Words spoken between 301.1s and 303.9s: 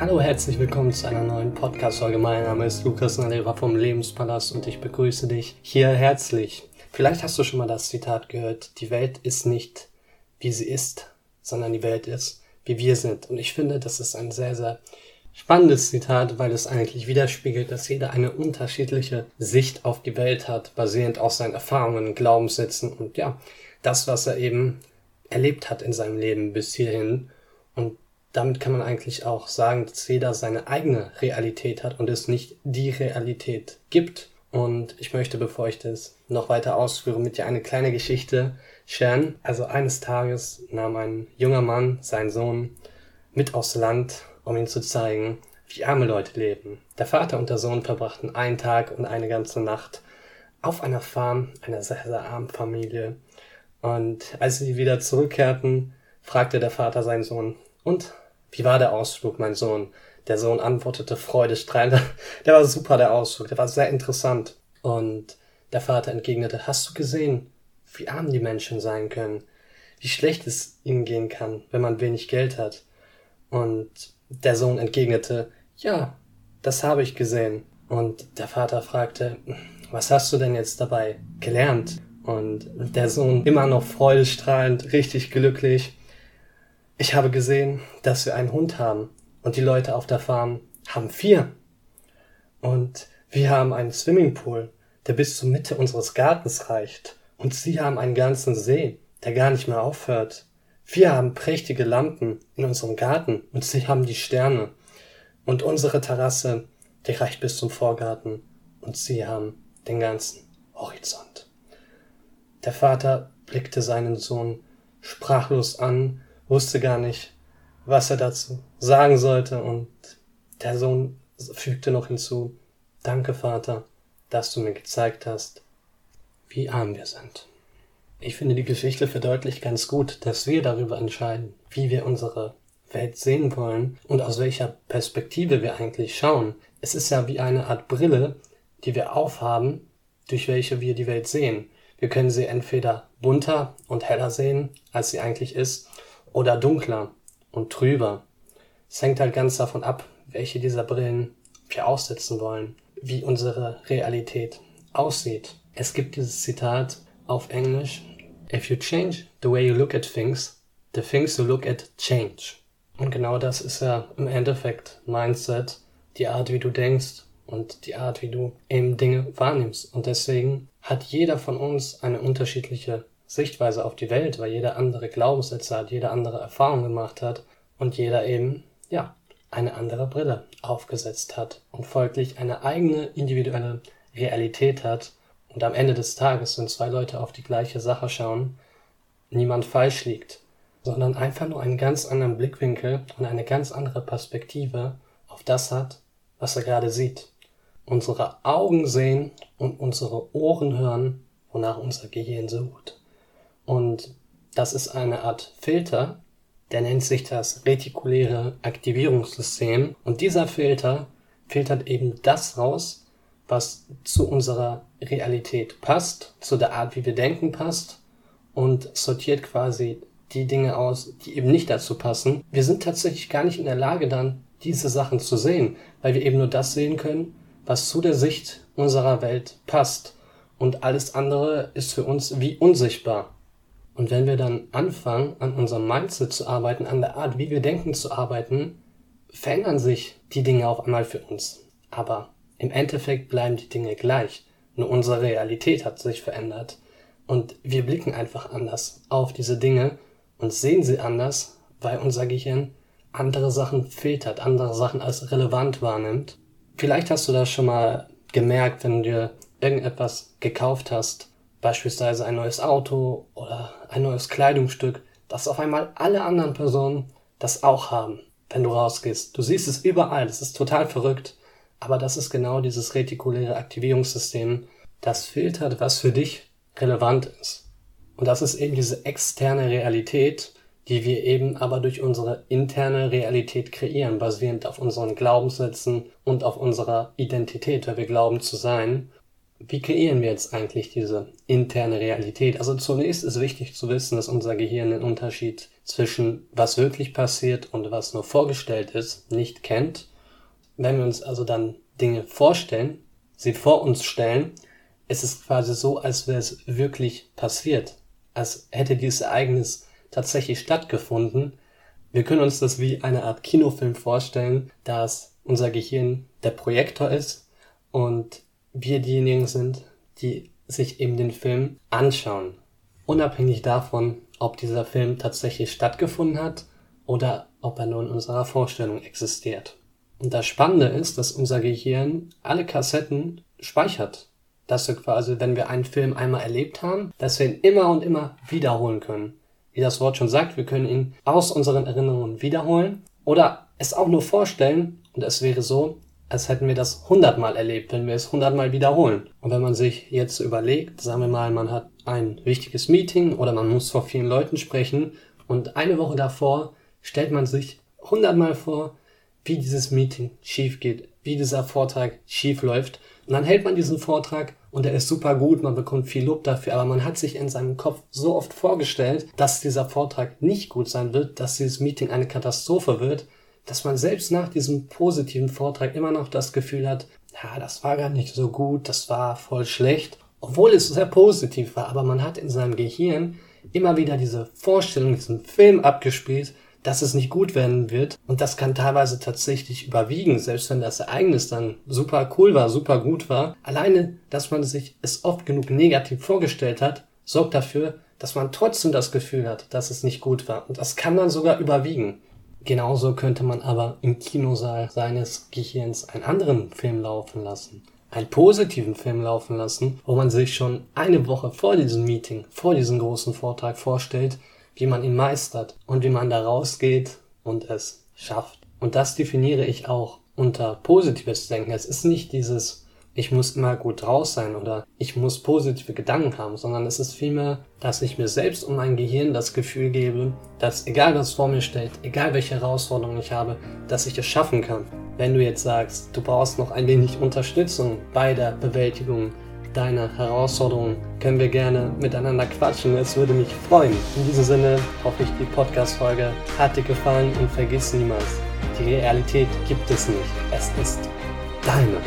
also dann Dinge vorstellen, sie vor